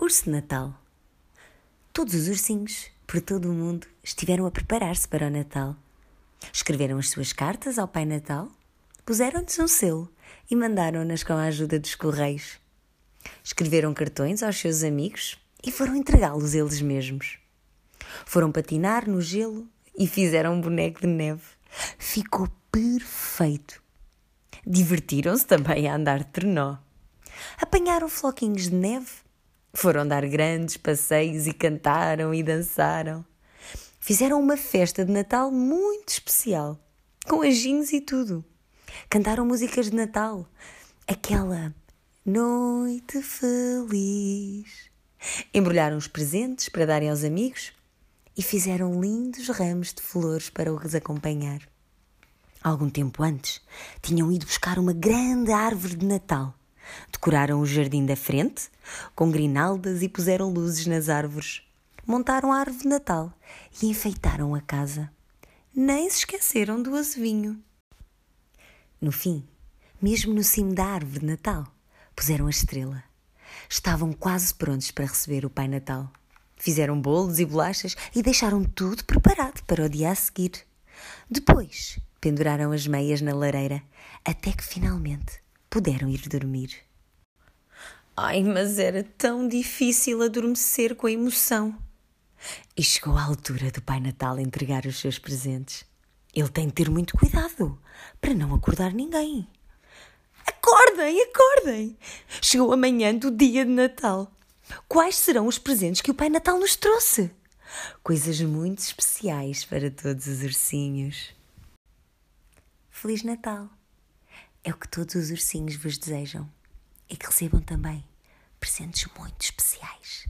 [0.00, 0.72] Urso de Natal.
[1.92, 5.74] Todos os ursinhos, por todo o mundo, estiveram a preparar-se para o Natal.
[6.52, 8.48] Escreveram as suas cartas ao Pai Natal,
[9.04, 10.08] puseram-lhes um selo
[10.48, 12.60] e mandaram-nas com a ajuda dos correios.
[13.42, 17.40] Escreveram cartões aos seus amigos e foram entregá-los eles mesmos.
[18.24, 19.66] Foram patinar no gelo
[19.98, 21.42] e fizeram um boneco de neve.
[21.98, 23.82] Ficou perfeito.
[24.64, 26.76] Divertiram-se também a andar de trenó.
[27.60, 29.10] Apanharam floquinhos de neve,
[29.72, 33.24] foram dar grandes passeios e cantaram e dançaram.
[34.00, 36.78] Fizeram uma festa de Natal muito especial,
[37.26, 38.44] com anjinhos e tudo.
[39.10, 40.48] Cantaram músicas de Natal,
[41.06, 41.74] aquela
[42.24, 44.90] Noite Feliz.
[45.52, 47.72] Embrulharam os presentes para darem aos amigos
[48.36, 51.60] e fizeram lindos ramos de flores para os acompanhar.
[52.62, 53.60] Algum tempo antes,
[54.00, 56.57] tinham ido buscar uma grande árvore de Natal
[57.12, 58.70] Decoraram o jardim da frente
[59.14, 61.62] com grinaldas e puseram luzes nas árvores.
[62.06, 63.32] Montaram a árvore de Natal
[63.82, 65.10] e enfeitaram a casa.
[65.74, 67.62] Nem se esqueceram do azevinho.
[69.00, 69.46] No fim,
[70.00, 71.66] mesmo no cimo da árvore de Natal,
[72.16, 73.04] puseram a estrela.
[73.68, 76.10] Estavam quase prontos para receber o Pai Natal.
[76.56, 80.52] Fizeram bolos e bolachas e deixaram tudo preparado para o dia a seguir.
[81.30, 83.82] Depois, penduraram as meias na lareira,
[84.24, 86.76] até que finalmente puderam ir dormir.
[88.16, 91.76] Ai, mas era tão difícil adormecer com a emoção.
[92.76, 95.84] E chegou a altura do Pai Natal entregar os seus presentes.
[96.34, 97.80] Ele tem de ter muito cuidado
[98.20, 99.48] para não acordar ninguém.
[100.46, 101.98] Acordem, acordem!
[102.42, 104.30] Chegou a manhã do dia de Natal.
[104.86, 107.30] Quais serão os presentes que o Pai Natal nos trouxe?
[108.02, 111.34] Coisas muito especiais para todos os ursinhos.
[112.90, 113.77] Feliz Natal!
[114.68, 116.46] É o que todos os ursinhos vos desejam
[117.08, 118.04] e que recebam também
[118.60, 120.28] presentes muito especiais.